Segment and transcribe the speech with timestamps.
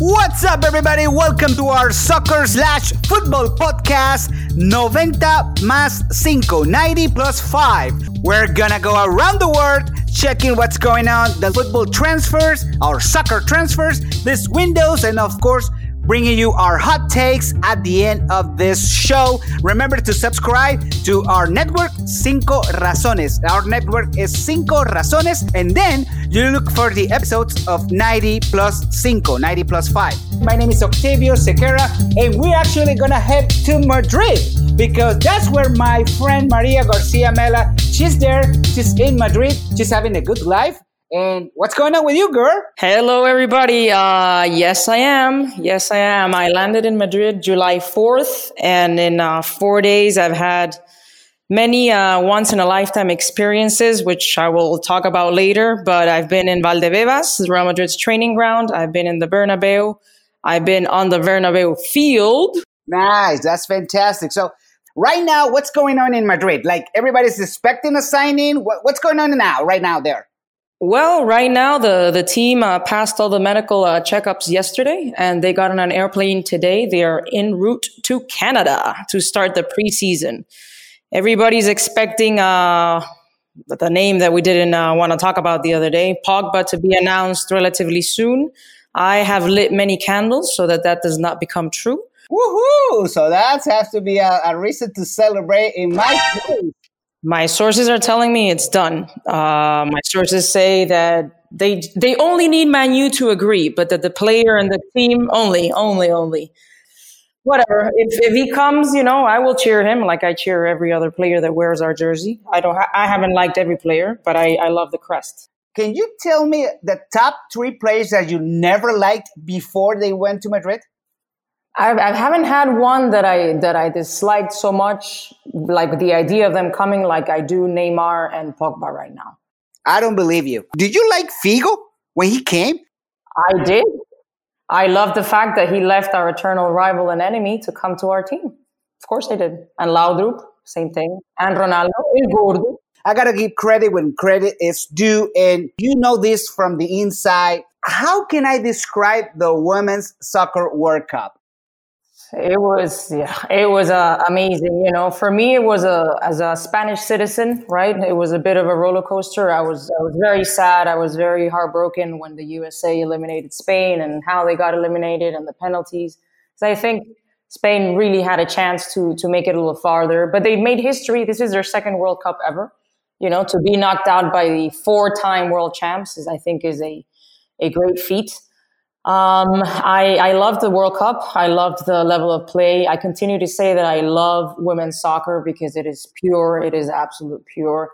[0.00, 1.08] What's up, everybody?
[1.08, 5.18] Welcome to our soccer slash football podcast, 90
[5.66, 8.20] más 5, 90 plus 5.
[8.22, 13.40] We're gonna go around the world checking what's going on, the football transfers, our soccer
[13.40, 15.68] transfers, this windows, and of course,
[16.08, 19.38] bringing you our hot takes at the end of this show.
[19.62, 23.38] Remember to subscribe to our network, Cinco Razones.
[23.44, 28.88] Our network is Cinco Razones, and then you look for the episodes of 90 plus
[29.02, 30.40] 5, 90 plus 5.
[30.40, 34.40] My name is Octavio Sequeira, and we're actually gonna head to Madrid
[34.76, 40.16] because that's where my friend Maria Garcia Mela, she's there, she's in Madrid, she's having
[40.16, 40.80] a good life.
[41.10, 42.62] And what's going on with you, girl?
[42.78, 43.90] Hello, everybody.
[43.90, 45.50] Uh, yes, I am.
[45.56, 46.34] Yes, I am.
[46.34, 50.76] I landed in Madrid July 4th, and in uh, four days, I've had
[51.48, 55.82] many uh, once in a lifetime experiences, which I will talk about later.
[55.82, 58.70] But I've been in Valdebebas, Real Madrid's training ground.
[58.70, 59.94] I've been in the Bernabeu.
[60.44, 62.58] I've been on the Bernabeu field.
[62.86, 63.42] Nice.
[63.42, 64.30] That's fantastic.
[64.30, 64.50] So,
[64.94, 66.66] right now, what's going on in Madrid?
[66.66, 68.62] Like, everybody's expecting a signing.
[68.62, 70.27] What, what's going on now, right now, there?
[70.80, 75.42] Well, right now the the team uh, passed all the medical uh, checkups yesterday, and
[75.42, 76.86] they got on an airplane today.
[76.86, 80.44] They are en route to Canada to start the preseason.
[81.10, 83.04] Everybody's expecting uh,
[83.66, 86.78] the name that we didn't uh, want to talk about the other day, Pogba, to
[86.78, 88.48] be announced relatively soon.
[88.94, 92.00] I have lit many candles so that that does not become true.
[92.30, 93.08] Woohoo!
[93.08, 96.72] So that has to be a, a reason to celebrate in my case.
[97.22, 99.08] My sources are telling me it's done.
[99.26, 104.10] Uh, my sources say that they they only need Manu to agree, but that the
[104.10, 106.52] player and the team only, only, only.
[107.42, 107.90] Whatever.
[107.96, 111.10] If if he comes, you know, I will cheer him like I cheer every other
[111.10, 112.40] player that wears our jersey.
[112.52, 112.76] I don't.
[112.94, 115.48] I haven't liked every player, but I I love the crest.
[115.74, 120.42] Can you tell me the top three players that you never liked before they went
[120.42, 120.80] to Madrid?
[121.76, 126.46] I, I haven't had one that I that I disliked so much, like the idea
[126.46, 129.38] of them coming, like I do Neymar and Pogba right now.
[129.86, 130.64] I don't believe you.
[130.76, 131.76] Did you like Figo
[132.14, 132.78] when he came?
[133.36, 133.84] I did.
[134.68, 138.08] I love the fact that he left our eternal rival and enemy to come to
[138.08, 138.44] our team.
[138.44, 139.52] Of course I did.
[139.78, 141.20] And Laudrup, same thing.
[141.38, 141.90] And Ronaldo,
[142.20, 142.78] El Gordo.
[143.04, 147.62] I gotta give credit when credit is due, and you know this from the inside.
[147.84, 151.37] How can I describe the Women's Soccer World Cup?
[152.34, 154.84] It was yeah, it was uh, amazing.
[154.84, 157.96] You know, for me, it was a as a Spanish citizen, right?
[157.96, 159.50] It was a bit of a roller coaster.
[159.50, 160.88] I was I was very sad.
[160.88, 165.48] I was very heartbroken when the USA eliminated Spain and how they got eliminated and
[165.48, 166.18] the penalties.
[166.56, 167.08] So I think
[167.48, 170.80] Spain really had a chance to to make it a little farther, but they made
[170.80, 171.24] history.
[171.24, 172.74] This is their second World Cup ever.
[173.20, 176.82] You know, to be knocked out by the four-time world champs is, I think, is
[176.82, 177.06] a
[177.60, 178.38] a great feat.
[179.08, 181.34] Um, I, I love the World Cup.
[181.34, 182.86] I loved the level of play.
[182.86, 186.62] I continue to say that I love women's soccer because it is pure.
[186.62, 187.90] It is absolute pure.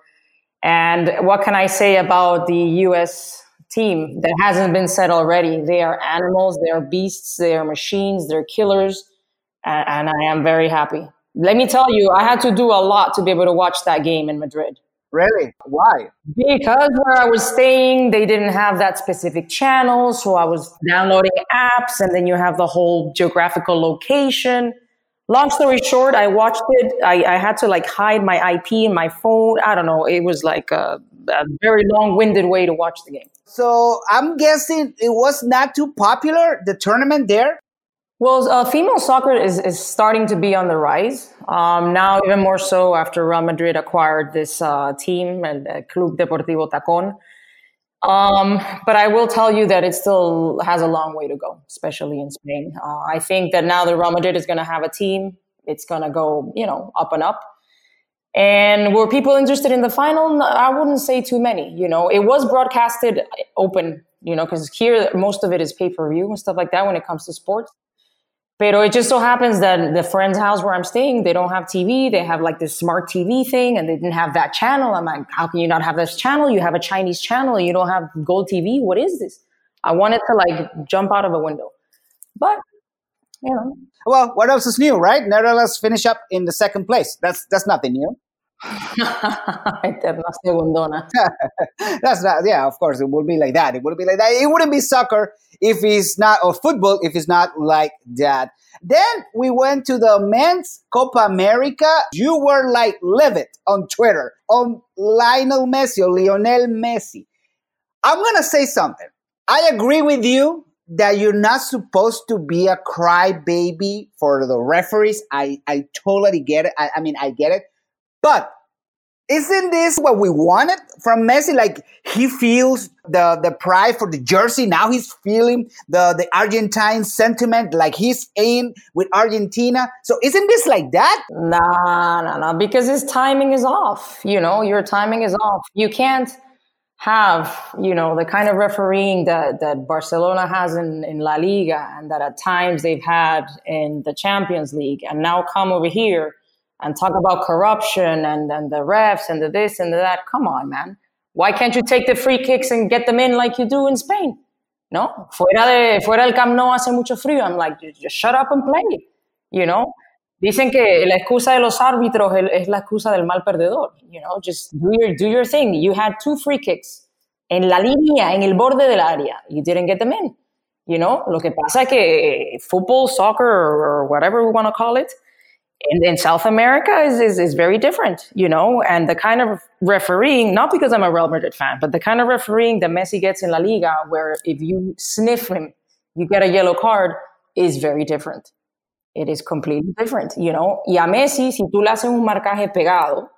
[0.65, 3.41] And what can I say about the U.S.
[3.71, 5.61] team that hasn't been said already?
[5.61, 6.59] They are animals.
[6.65, 7.37] They are beasts.
[7.37, 8.27] They are machines.
[8.27, 9.05] They're killers.
[9.65, 11.07] And, and I am very happy.
[11.37, 13.77] Let me tell you, I had to do a lot to be able to watch
[13.85, 14.81] that game in Madrid.
[15.15, 15.55] Really?
[15.67, 16.09] Why?
[16.35, 20.13] Because where I was staying, they didn't have that specific channel.
[20.13, 24.75] So I was downloading apps and then you have the whole geographical location.
[25.29, 26.93] Long story short, I watched it.
[27.05, 29.59] I, I had to like hide my IP in my phone.
[29.65, 30.05] I don't know.
[30.05, 33.29] It was like a, a very long winded way to watch the game.
[33.45, 37.61] So I'm guessing it was not too popular, the tournament there?
[38.25, 41.35] Well, uh, female soccer is, is starting to be on the rise.
[41.47, 46.67] Um, now, even more so after Real Madrid acquired this uh, team, El Club Deportivo
[46.71, 47.19] Tacón.
[48.03, 51.61] Um, but I will tell you that it still has a long way to go,
[51.69, 52.73] especially in Spain.
[52.83, 55.37] Uh, I think that now that Real Madrid is going to have a team,
[55.67, 57.43] it's going to go, you know, up and up.
[58.35, 60.43] And were people interested in the final?
[60.43, 61.75] I wouldn't say too many.
[61.79, 63.21] You know, it was broadcasted
[63.59, 66.71] open, you know, because here most of it is pay per view and stuff like
[66.71, 67.71] that when it comes to sports.
[68.59, 71.65] Pero it just so happens that the friend's house where I'm staying, they don't have
[71.65, 72.11] TV.
[72.11, 74.95] They have like this smart TV thing and they didn't have that channel.
[74.95, 76.49] I'm like, how can you not have this channel?
[76.49, 77.59] You have a Chinese channel.
[77.59, 78.81] You don't have Gol TV.
[78.81, 79.41] What is this?
[79.83, 81.71] I wanted to like jump out of a window.
[82.37, 82.59] But,
[83.43, 83.77] you know.
[84.07, 85.27] Well, what else is new, right?
[85.27, 87.19] Netherlands finish up in the second place.
[87.23, 88.17] That's that's nothing new.
[89.85, 91.09] Eterna segundona.
[92.03, 93.75] That's not, yeah, of course, it would be like that.
[93.75, 94.31] It would be like that.
[94.31, 98.51] It wouldn't be soccer if it's not, or football if it's not like that.
[98.83, 101.91] Then we went to the men's Copa America.
[102.13, 107.27] You were like livid on Twitter on Lionel Messi or Lionel Messi.
[108.03, 109.09] I'm going to say something.
[109.49, 115.23] I agree with you that you're not supposed to be a crybaby for the referees.
[115.33, 116.73] I, I totally get it.
[116.77, 117.63] I, I mean, I get it.
[118.23, 118.51] But
[119.29, 121.55] isn't this what we wanted from Messi?
[121.55, 124.67] Like he feels the the pride for the jersey.
[124.67, 129.91] Now he's feeling the the Argentine sentiment, like he's in with Argentina.
[130.03, 131.25] So isn't this like that?
[131.31, 132.53] Nah, nah, nah.
[132.53, 134.21] Because his timing is off.
[134.25, 135.63] You know, your timing is off.
[135.75, 136.31] You can't
[136.97, 141.89] have you know the kind of refereeing that that Barcelona has in in La Liga
[141.97, 146.35] and that at times they've had in the Champions League, and now come over here
[146.83, 150.21] and talk about corruption and, and the refs and the this and the that.
[150.31, 150.97] Come on, man.
[151.33, 153.97] Why can't you take the free kicks and get them in like you do in
[153.97, 154.39] Spain?
[154.91, 157.43] No, fuera de fuera del Camp Nou hace mucho frío.
[157.43, 159.09] I'm like, just shut up and play.
[159.51, 159.93] You know,
[160.41, 163.95] dicen que la excusa de los árbitros es la excusa del mal perdedor.
[164.09, 165.75] You know, just do your do your thing.
[165.75, 167.09] You had two free kicks
[167.51, 169.43] en la línea, en el borde del área.
[169.49, 170.37] You didn't get them in.
[170.87, 174.73] You know, lo que pasa es que eh, football, soccer, or whatever we want to
[174.73, 175.11] call it,
[175.91, 179.61] in, in South America is, is, is very different, you know, and the kind of
[179.81, 183.21] refereeing, not because I'm a Real Madrid fan, but the kind of refereeing that Messi
[183.21, 185.73] gets in La Liga, where if you sniff him,
[186.17, 187.13] you get a yellow card,
[187.57, 188.53] is very different.
[189.15, 190.83] It is completely different, you know.
[190.87, 193.29] Y a Messi, si tú le haces un marcaje pegado,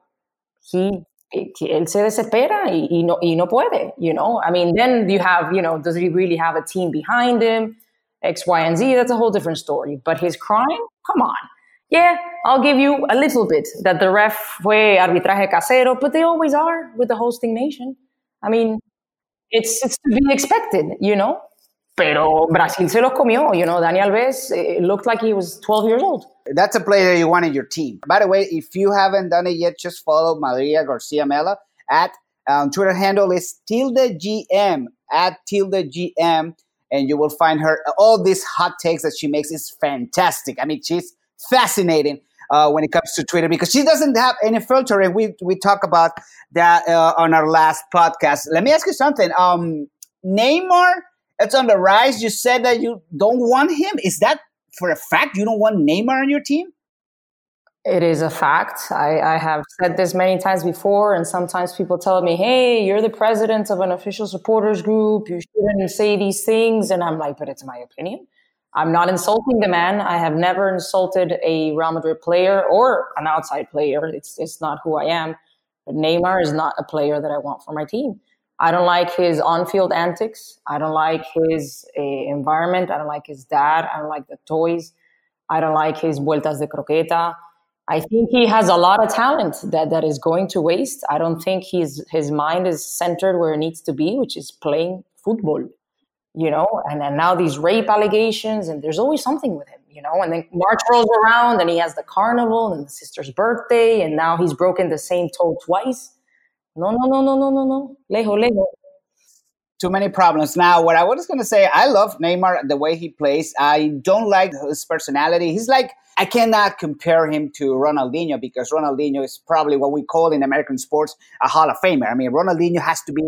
[0.72, 1.04] he,
[1.34, 4.40] él se desespera y, y, no, y no puede, you know.
[4.42, 7.76] I mean, then you have, you know, does he really have a team behind him?
[8.22, 10.00] X, Y, and Z, that's a whole different story.
[10.02, 10.64] But his crime,
[11.06, 11.36] come on
[11.90, 16.22] yeah, I'll give you a little bit that the ref fue arbitraje casero, but they
[16.22, 17.96] always are with the hosting nation.
[18.42, 18.78] I mean,
[19.50, 21.40] it's, it's to be expected, you know?
[21.96, 23.80] Pero Brasil se los comió, you know.
[23.80, 26.26] Dani Alves it looked like he was 12 years old.
[26.54, 28.00] That's a player you want in your team.
[28.06, 31.56] By the way, if you haven't done it yet, just follow Maria Garcia Mela
[31.90, 32.10] at
[32.48, 36.54] um, Twitter handle is tilde GM at tilde GM,
[36.92, 37.80] and you will find her.
[37.98, 40.58] All these hot takes that she makes is fantastic.
[40.60, 41.15] I mean, she's
[41.50, 45.00] fascinating uh, when it comes to Twitter because she doesn't have any filter.
[45.00, 46.12] And we we talk about
[46.52, 48.46] that uh, on our last podcast.
[48.50, 49.30] Let me ask you something.
[49.38, 49.88] Um,
[50.24, 50.92] Neymar,
[51.38, 52.22] it's on the rise.
[52.22, 53.94] You said that you don't want him.
[54.02, 54.40] Is that
[54.78, 55.36] for a fact?
[55.36, 56.68] You don't want Neymar on your team?
[57.84, 58.90] It is a fact.
[58.90, 63.00] I, I have said this many times before, and sometimes people tell me, "Hey, you're
[63.00, 65.28] the president of an official supporters group.
[65.28, 68.26] You shouldn't say these things." And I'm like, "But it's my opinion."
[68.76, 70.00] I'm not insulting the man.
[70.02, 74.06] I have never insulted a Real Madrid player or an outside player.
[74.06, 75.34] It's it's not who I am.
[75.86, 78.20] But Neymar is not a player that I want for my team.
[78.58, 80.60] I don't like his on-field antics.
[80.66, 82.90] I don't like his uh, environment.
[82.90, 83.88] I don't like his dad.
[83.92, 84.92] I don't like the toys.
[85.48, 87.34] I don't like his vueltas de croqueta.
[87.88, 91.04] I think he has a lot of talent that, that is going to waste.
[91.08, 94.50] I don't think his his mind is centered where it needs to be, which is
[94.50, 95.62] playing football
[96.36, 100.02] you know, and then now these rape allegations, and there's always something with him, you
[100.02, 100.22] know.
[100.22, 104.14] And then March rolls around, and he has the carnival and the sister's birthday, and
[104.14, 106.12] now he's broken the same toe twice.
[106.76, 107.96] No, no, no, no, no, no, no.
[108.12, 108.66] Lejo, lejo.
[109.80, 110.56] Too many problems.
[110.58, 113.54] Now, what I was going to say, I love Neymar the way he plays.
[113.58, 115.52] I don't like his personality.
[115.52, 120.32] He's like, I cannot compare him to Ronaldinho because Ronaldinho is probably what we call
[120.32, 122.10] in American sports a Hall of Famer.
[122.10, 123.22] I mean, Ronaldinho has to be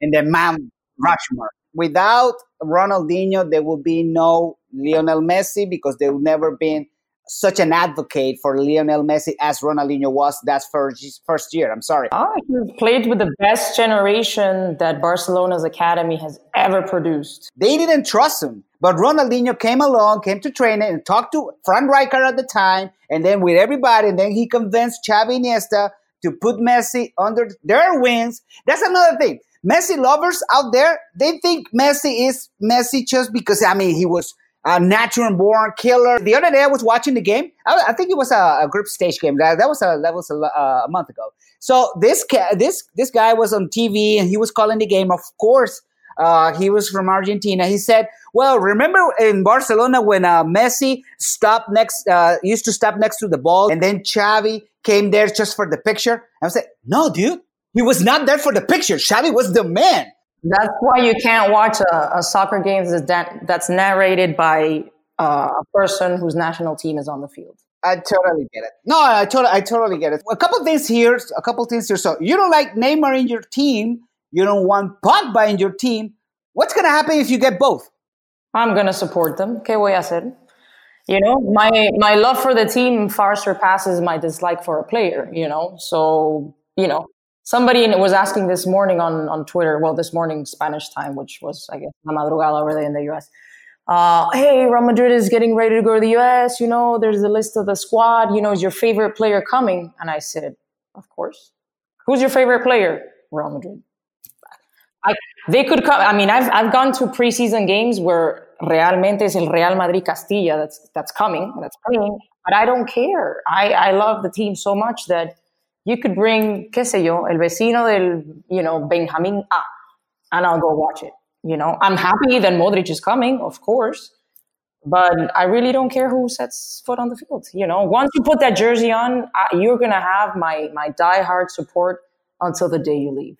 [0.00, 0.62] in the Mount
[0.98, 6.86] Rushmore without Ronaldinho, there would be no Lionel Messi because there would never been
[7.26, 11.72] such an advocate for Lionel Messi as Ronaldinho was that first first year.
[11.72, 12.08] I'm sorry.
[12.12, 17.50] Oh, he played with the best generation that Barcelona's academy has ever produced.
[17.56, 21.90] They didn't trust him, but Ronaldinho came along, came to training, and talked to Frank
[21.90, 25.90] Rijkaard at the time, and then with everybody, and then he convinced Xavi Iniesta
[26.22, 28.42] to put Messi under their wings.
[28.66, 29.40] That's another thing.
[29.64, 34.34] Messi lovers out there, they think Messi is Messi just because, I mean, he was
[34.64, 36.18] a natural born killer.
[36.18, 37.50] The other day I was watching the game.
[37.66, 39.36] I, I think it was a, a, group stage game.
[39.38, 41.30] That, that was a that was a, a, month ago.
[41.60, 42.24] So this
[42.56, 45.10] this this guy was on TV and he was calling the game.
[45.10, 45.82] Of course,
[46.18, 47.66] uh, he was from Argentina.
[47.66, 52.96] He said, "Well, remember in Barcelona when uh, Messi stopped next, uh, used to stop
[52.96, 56.56] next to the ball, and then Xavi came there just for the picture." I was
[56.56, 57.40] like, "No, dude,
[57.74, 58.96] he was not there for the picture.
[58.96, 60.06] Xavi was the man.
[60.42, 62.84] That's why you can't watch a, a soccer game
[63.46, 64.84] that's narrated by
[65.18, 67.58] uh, a person whose national team is on the field.
[67.82, 68.70] I totally get it.
[68.84, 70.22] No, I totally, I totally get it.
[70.30, 71.98] A couple things here, a couple things here.
[71.98, 74.00] So you don't like Neymar in your team.
[74.32, 76.14] You don't want Pogba in your team.
[76.54, 77.90] What's going to happen if you get both?
[78.54, 79.60] I'm going to support them.
[79.60, 80.32] ¿Qué voy a hacer?
[81.06, 85.28] You know, my my love for the team far surpasses my dislike for a player.
[85.32, 87.06] You know, so you know,
[87.44, 91.68] somebody was asking this morning on, on Twitter, well, this morning Spanish time, which was,
[91.72, 93.30] I guess, la madrugada over there in the US.
[93.86, 96.58] uh, hey, Real Madrid is getting ready to go to the US.
[96.60, 98.34] You know, there's a list of the squad.
[98.34, 99.92] You know, is your favorite player coming?
[100.00, 100.56] And I said,
[100.94, 101.52] of course.
[102.06, 103.02] Who's your favorite player?
[103.30, 103.82] Real Madrid.
[105.04, 105.14] I,
[105.48, 106.00] they could come.
[106.00, 110.56] I mean, I've, I've gone to preseason games where realmente es el Real Madrid Castilla
[110.56, 113.42] that's, that's coming, that's playing, but I don't care.
[113.46, 115.36] I, I love the team so much that
[115.84, 119.60] you could bring, qué sé yo, el vecino del, you know, Benjamin A,
[120.32, 121.12] and I'll go watch it.
[121.42, 124.10] You know, I'm happy that Modric is coming, of course,
[124.86, 127.46] but I really don't care who sets foot on the field.
[127.52, 131.50] You know, once you put that jersey on, I, you're gonna have my my diehard
[131.50, 132.00] support
[132.40, 133.36] until the day you leave.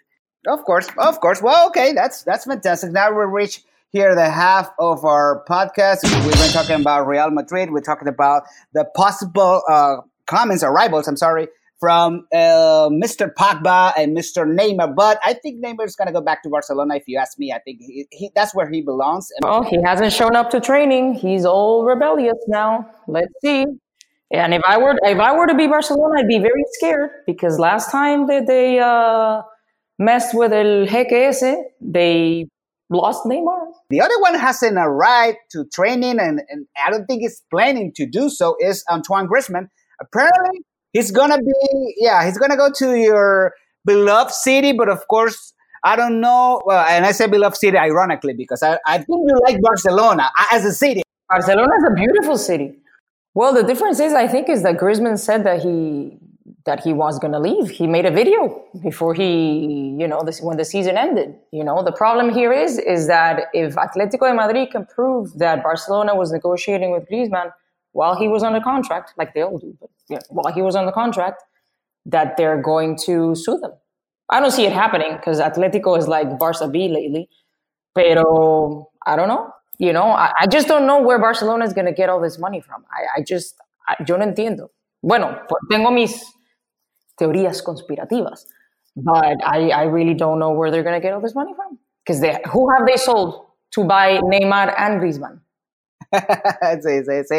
[0.47, 1.41] Of course, of course.
[1.41, 2.93] Well, okay, that's that's fantastic.
[2.93, 6.03] Now we reach here the half of our podcast.
[6.03, 7.71] We've been talking about Real Madrid.
[7.71, 8.43] We're talking about
[8.75, 9.97] the possible uh,
[10.27, 11.09] comments, arrivals.
[11.09, 11.49] I'm sorry,
[11.85, 13.31] from uh, Mr.
[13.39, 14.47] Pogba and Mr.
[14.59, 14.95] Neymar.
[14.97, 16.95] But I think Neymar is going to go back to Barcelona.
[16.95, 19.29] If you ask me, I think he, he, that's where he belongs.
[19.43, 21.13] Well, he hasn't shown up to training.
[21.13, 22.91] He's all rebellious now.
[23.07, 23.67] Let's see.
[24.33, 27.59] And if I were if I were to be Barcelona, I'd be very scared because
[27.59, 29.43] last time that they uh,
[29.99, 32.49] messed with El Jeque they
[32.89, 33.61] lost Neymar.
[33.91, 38.07] The other one hasn't arrived to training, and, and I don't think he's planning to
[38.07, 38.57] do so.
[38.59, 39.69] Is Antoine Griezmann?
[40.01, 40.61] Apparently,
[40.95, 43.53] he's gonna be yeah he's gonna go to your
[43.85, 45.53] beloved city but of course
[45.85, 49.39] i don't know well and i say beloved city ironically because i, I think you
[49.47, 51.03] like barcelona as a city.
[51.29, 52.75] Barcelona is a beautiful city.
[53.35, 56.19] Well the difference is i think is that Griezmann said that he
[56.67, 57.69] that he was going to leave.
[57.69, 61.35] He made a video before he you know this when the season ended.
[61.51, 65.63] You know the problem here is is that if atletico de madrid can prove that
[65.63, 67.51] barcelona was negotiating with Griezmann
[67.93, 69.91] while he was under contract, like they all do, but
[70.29, 71.43] while he was on the contract,
[72.07, 73.73] that they're going to sue them.
[74.31, 77.29] I don't see it happening because Atletico is like Barca B lately.
[77.95, 79.51] Pero I don't know.
[79.79, 82.39] You know, I, I just don't know where Barcelona is going to get all this
[82.39, 82.85] money from.
[82.91, 83.57] I, I just,
[83.89, 84.69] I, yo no entiendo.
[85.03, 86.25] Bueno, tengo mis
[87.21, 88.47] teorías conspirativas,
[88.97, 91.79] but I, I really don't know where they're going to get all this money from.
[92.07, 92.21] Because
[92.53, 95.41] who have they sold to buy Neymar and Griezmann?
[96.83, 97.37] sí, sí, sí.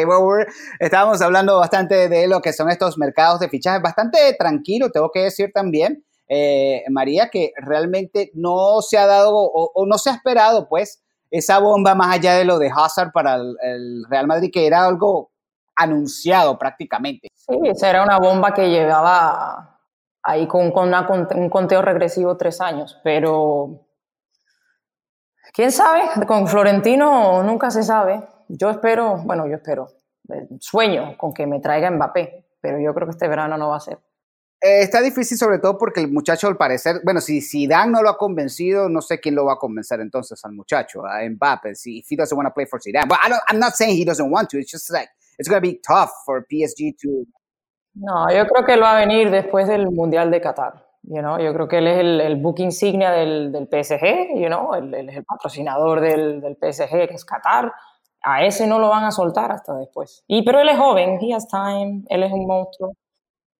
[0.78, 5.20] estábamos hablando bastante de lo que son estos mercados de fichajes, bastante tranquilo, tengo que
[5.20, 10.68] decir también, eh, María, que realmente no se ha dado o, no se ha esperado,
[10.68, 14.84] pues, esa bomba más allá de lo de Hazard para el, Real Madrid, que era
[14.84, 15.30] algo
[15.74, 17.28] anunciado prácticamente.
[17.34, 19.78] Sí, esa era una bomba que llevaba
[20.22, 23.86] ahí con, con un conteo regresivo tres años, pero
[25.52, 29.88] quién sabe, con Florentino nunca se sabe yo espero, bueno, yo espero,
[30.28, 33.76] eh, sueño con que me traiga Mbappé, pero yo creo que este verano no va
[33.76, 33.98] a ser.
[34.60, 38.10] Eh, está difícil sobre todo porque el muchacho al parecer, bueno, si Zidane no lo
[38.10, 41.98] ha convencido, no sé quién lo va a convencer entonces al muchacho, a Mbappé, si
[41.98, 43.06] if he doesn't want to play for Zidane.
[43.06, 45.62] But I don't, I'm not saying he doesn't want to, it's just like, it's going
[45.62, 47.26] to be tough for PSG to...
[47.94, 50.84] No, yo creo que él va a venir después del Mundial de Qatar.
[51.02, 54.48] You know, yo creo que él es el, el book insignia del, del PSG, you
[54.48, 57.72] know, él, él, es el patrocinador del, del PSG, que es Qatar
[58.26, 60.24] a ese no lo van a soltar hasta después.
[60.26, 62.92] Y pero él es joven, he has time, él es un monstruo.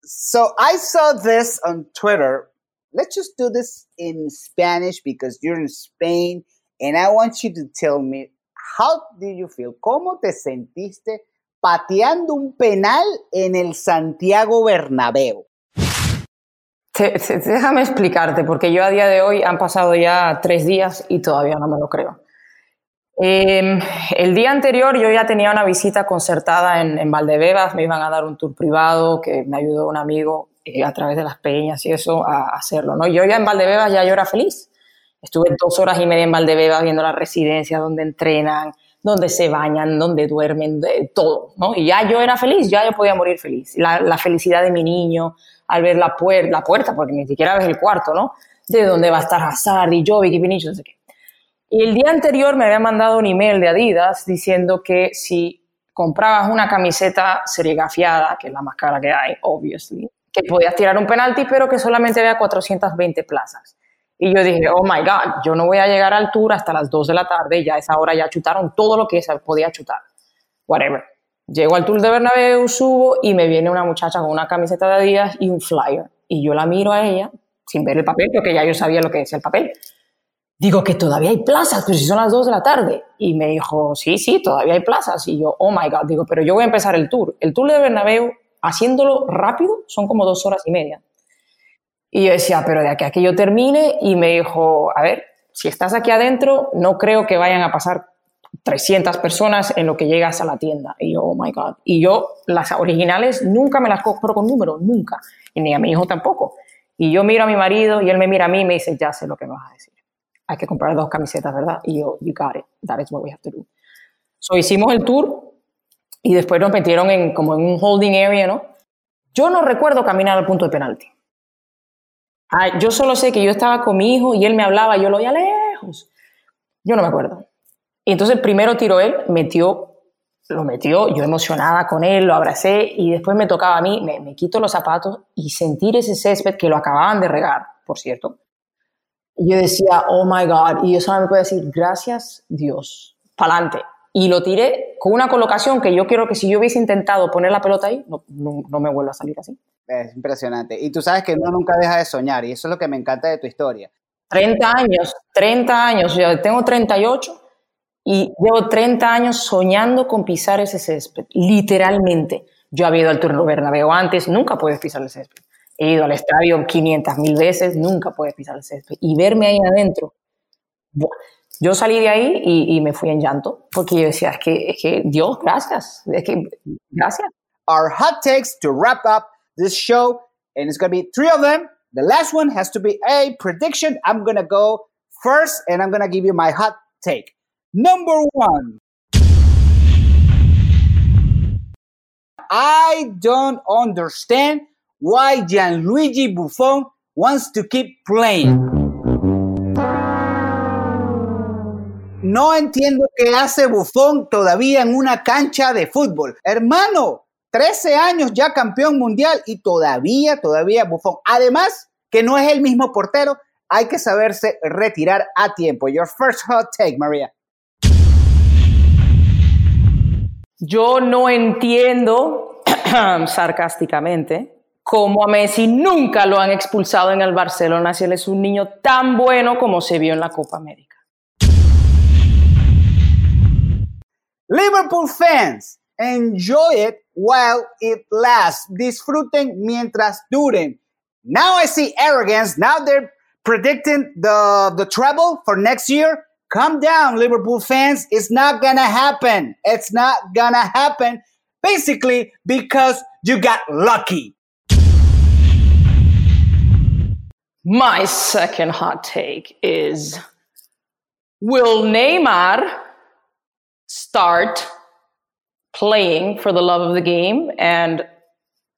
[0.04, 2.50] So I saw this on Twitter.
[2.92, 6.44] Let's just do this in Spanish because you're in Spain
[6.80, 8.32] and I want you to tell me
[8.76, 9.76] how did you feel?
[9.80, 11.26] ¿Cómo te sentiste
[11.60, 15.46] pateando un penal en el Santiago Bernabéu?
[16.98, 21.56] déjame explicarte, porque yo a día de hoy han pasado ya tres días y todavía
[21.60, 22.25] no me lo creo.
[23.18, 23.78] Eh,
[24.16, 28.10] el día anterior yo ya tenía una visita concertada en, en, Valdebebas, me iban a
[28.10, 31.86] dar un tour privado que me ayudó un amigo eh, a través de las peñas
[31.86, 33.06] y eso a, hacerlo, ¿no?
[33.06, 34.68] Yo ya en Valdebebas ya yo era feliz.
[35.22, 39.98] Estuve dos horas y media en Valdebebas viendo la residencia donde entrenan, donde se bañan,
[39.98, 41.72] donde duermen, de, todo, ¿no?
[41.74, 43.78] Y ya yo era feliz, ya yo podía morir feliz.
[43.78, 45.36] La, la felicidad de mi niño
[45.68, 48.34] al ver la, puer la puerta, porque ni siquiera ves el cuarto, ¿no?
[48.68, 50.95] De dónde va a estar Hazard y yo, Vicky Pinicho, no sé qué.
[51.68, 56.50] Y el día anterior me había mandado un email de Adidas diciendo que si comprabas
[56.50, 61.06] una camiseta serigrafiada, que es la más cara que hay, obviously, que podías tirar un
[61.06, 63.76] penalti, pero que solamente había 420 plazas.
[64.18, 66.88] Y yo dije, oh my God, yo no voy a llegar a altura hasta las
[66.88, 69.70] 2 de la tarde, ya a esa hora ya chutaron todo lo que se podía
[69.72, 70.00] chutar.
[70.66, 71.02] Whatever.
[71.46, 74.94] Llego al Tour de Bernabéu, subo y me viene una muchacha con una camiseta de
[74.94, 76.10] Adidas y un flyer.
[76.28, 77.30] Y yo la miro a ella
[77.66, 79.72] sin ver el papel, porque ya yo sabía lo que decía el papel.
[80.58, 83.04] Digo que todavía hay plazas, pero si son las 2 de la tarde.
[83.18, 85.26] Y me dijo, sí, sí, todavía hay plazas.
[85.28, 87.36] Y yo, oh my God, digo, pero yo voy a empezar el tour.
[87.40, 88.32] El tour de Bernabéu,
[88.62, 91.02] haciéndolo rápido, son como dos horas y media.
[92.10, 95.24] Y yo decía, pero de aquí a que yo termine, y me dijo, a ver,
[95.52, 98.06] si estás aquí adentro, no creo que vayan a pasar
[98.62, 100.96] 300 personas en lo que llegas a la tienda.
[100.98, 101.74] Y yo, oh my God.
[101.84, 105.20] Y yo, las originales, nunca me las compro con número, nunca.
[105.52, 106.54] Y ni a mi hijo tampoco.
[106.96, 108.96] Y yo miro a mi marido y él me mira a mí y me dice,
[108.98, 109.95] ya sé lo que me vas a decir.
[110.48, 111.80] Hay que comprar dos camisetas, ¿verdad?
[111.84, 112.64] Y yo, you got it.
[112.86, 113.66] That is what we have to do.
[114.38, 115.54] So hicimos el tour
[116.22, 118.62] y después nos metieron en como en un holding area, ¿no?
[119.34, 121.06] Yo no recuerdo caminar al punto de penalti.
[122.80, 125.18] yo solo sé que yo estaba con mi hijo y él me hablaba yo lo
[125.18, 126.10] oía lejos.
[126.84, 127.46] Yo no me acuerdo.
[128.04, 129.96] Y entonces primero tiró él, metió,
[130.48, 134.20] lo metió, yo emocionada con él, lo abracé y después me tocaba a mí, me,
[134.20, 138.38] me quito los zapatos y sentir ese césped que lo acababan de regar, por cierto.
[139.38, 143.78] Yo decía, oh my God, y yo solo me puedo decir, gracias Dios, pa'lante.
[144.12, 147.52] Y lo tiré con una colocación que yo quiero que si yo hubiese intentado poner
[147.52, 149.58] la pelota ahí, no, no, me vuelva a salir así.
[149.86, 150.80] Es impresionante.
[150.80, 152.96] Y tú sabes que uno nunca deja de soñar, y eso es lo que me
[152.96, 153.90] encanta de tu historia.
[154.28, 157.42] 30 años, 30 años, yo tengo 38
[158.04, 162.46] y llevo 30 años soñando con pisar ese césped, literalmente.
[162.70, 165.42] Yo había ido al turno Bernabéu antes, nunca puedes pisar el césped.
[165.78, 168.96] He ido al estadio 500 mil veces, nunca puedes pisar el césped.
[169.00, 170.14] Y verme ahí adentro.
[171.60, 175.02] Yo salí de ahí y, me fui en llanto, porque yo decía, es que, que
[175.04, 176.02] Dios, gracias.
[176.06, 176.44] Es que,
[176.90, 177.28] gracias.
[177.68, 180.20] Our hot takes to wrap up this show,
[180.54, 181.68] and it's going to be three of them.
[181.92, 183.98] The last one has to be a prediction.
[184.04, 184.86] I'm going to go
[185.22, 187.34] first, and I'm going to give you my hot take.
[187.74, 188.78] Number one.
[192.50, 194.60] I don't understand
[195.06, 196.84] why Gianluigi Buffon
[197.14, 198.58] wants to keep playing.
[202.22, 206.36] No entiendo qué hace Buffon todavía en una cancha de fútbol.
[206.42, 211.18] Hermano, 13 años ya campeón mundial y todavía, todavía Buffon.
[211.24, 215.86] Además, que no es el mismo portero, hay que saberse retirar a tiempo.
[215.86, 217.32] Your first hot take, María.
[220.58, 222.62] Yo no entiendo,
[223.28, 224.55] sarcásticamente,
[224.86, 228.68] cómo a Messi nunca lo han expulsado en el Barcelona si él es un niño
[228.84, 230.96] tan bueno como se vio en la Copa América.
[234.48, 238.64] Liverpool fans, enjoy it while it lasts.
[238.68, 240.78] Disfruten mientras duren.
[241.24, 242.56] Now I see arrogance.
[242.56, 243.10] Now they're
[243.44, 244.86] predicting the, the
[245.44, 246.22] for next year.
[246.52, 248.06] Calm down, Liverpool fans.
[248.12, 249.56] It's not gonna happen.
[249.64, 251.22] It's not gonna happen.
[251.60, 254.35] Basically, because you got lucky.
[257.68, 260.16] My second hot take is
[261.40, 262.78] Will Neymar
[263.88, 264.64] start
[265.74, 268.06] playing for the love of the game and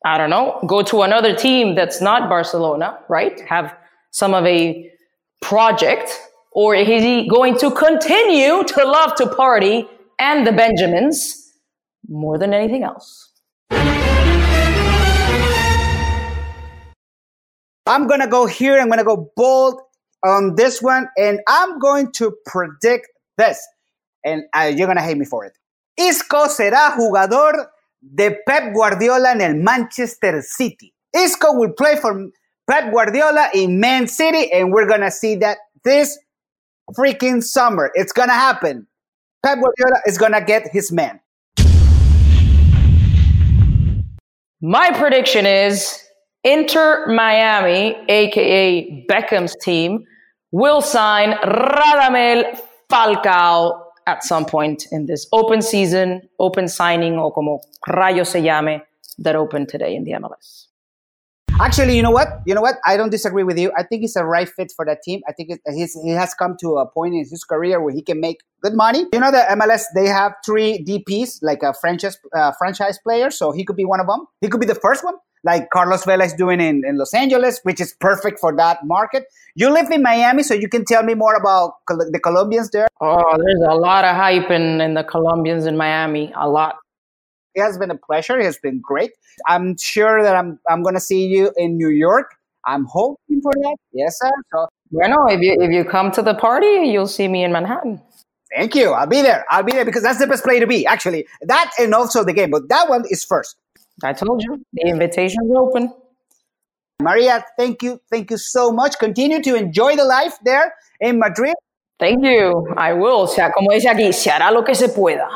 [0.06, 3.38] I don't know, go to another team that's not Barcelona, right?
[3.40, 3.76] Have
[4.10, 4.90] some of a
[5.42, 6.10] project
[6.52, 9.86] or is he going to continue to love to party
[10.18, 11.52] and the Benjamins
[12.08, 13.27] more than anything else?
[17.88, 18.78] I'm going to go here.
[18.78, 19.80] I'm going to go bold
[20.24, 21.08] on this one.
[21.16, 23.60] And I'm going to predict this.
[24.24, 25.52] And uh, you're going to hate me for it.
[25.96, 27.66] Isco será jugador
[28.14, 30.92] de Pep Guardiola en el Manchester City.
[31.16, 32.28] Isco will play for
[32.70, 34.52] Pep Guardiola in Man City.
[34.52, 36.18] And we're going to see that this
[36.96, 37.90] freaking summer.
[37.94, 38.86] It's gonna happen.
[39.44, 41.20] Pep Guardiola is gonna get his man.
[44.60, 46.02] My prediction is
[46.44, 50.04] Inter Miami, aka Beckham's team,
[50.52, 52.58] will sign Radamel
[52.90, 58.82] Falcao at some point in this open season, open signing, or como rayo se llame,
[59.18, 60.68] that opened today in the MLS.
[61.60, 62.40] Actually, you know what?
[62.46, 62.76] You know what?
[62.86, 63.72] I don't disagree with you.
[63.76, 65.22] I think he's a right fit for that team.
[65.28, 68.20] I think it, he has come to a point in his career where he can
[68.20, 69.06] make good money.
[69.12, 73.50] You know, the MLS they have three DPS, like a franchise uh, franchise player, so
[73.50, 74.26] he could be one of them.
[74.40, 77.60] He could be the first one, like Carlos Vela is doing in, in Los Angeles,
[77.62, 79.24] which is perfect for that market.
[79.54, 82.88] You live in Miami, so you can tell me more about Col- the Colombians there.
[83.00, 86.32] Oh, there's a lot of hype in, in the Colombians in Miami.
[86.36, 86.76] A lot.
[87.54, 88.38] It has been a pleasure.
[88.38, 89.12] It has been great.
[89.46, 92.34] I'm sure that I'm I'm going to see you in New York.
[92.66, 93.76] I'm hoping for that.
[93.92, 94.30] Yes, sir.
[94.52, 98.00] So, bueno, if you if you come to the party, you'll see me in Manhattan.
[98.54, 98.92] Thank you.
[98.92, 99.44] I'll be there.
[99.50, 100.86] I'll be there because that's the best place to be.
[100.86, 103.56] Actually, that and also the game, but that one is first.
[104.02, 105.92] I told you the invitation is open.
[107.00, 108.98] Maria, thank you, thank you so much.
[108.98, 111.54] Continue to enjoy the life there in Madrid.
[111.98, 112.74] Thank you.
[112.76, 113.22] I will.
[113.22, 115.28] O sea, como dice aquí, se hará lo que se pueda.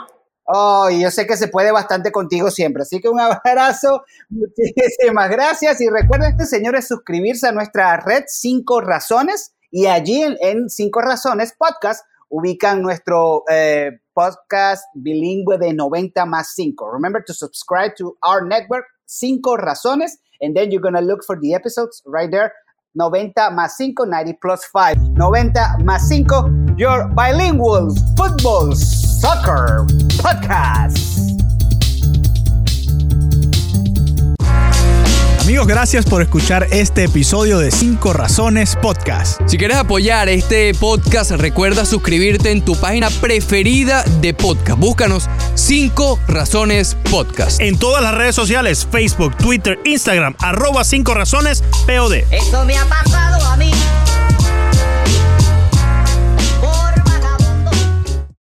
[0.44, 2.82] Oh, yo sé que se puede bastante contigo siempre.
[2.82, 4.04] Así que un abrazo.
[4.28, 5.80] Muchísimas gracias.
[5.80, 9.54] Y recuerden, señores, suscribirse a nuestra red Cinco Razones.
[9.70, 16.90] Y allí en, Cinco Razones Podcast, ubican nuestro eh, podcast bilingüe de 90 más 5.
[16.92, 21.38] Remember to subscribe to our network, 5 razones, and then you're going to look for
[21.38, 22.52] the episodes right there.
[22.94, 24.96] 90 más 5, 90 plus 5.
[25.14, 31.41] 90 más 5, your bilingual football soccer podcast.
[35.52, 39.38] Amigos, gracias por escuchar este episodio de 5 Razones Podcast.
[39.46, 44.78] Si quieres apoyar este podcast, recuerda suscribirte en tu página preferida de podcast.
[44.78, 47.60] Búscanos 5 Razones Podcast.
[47.60, 52.24] En todas las redes sociales, Facebook, Twitter, Instagram, arroba 5 Razones POD.
[52.30, 53.72] Esto me ha pasado a mí.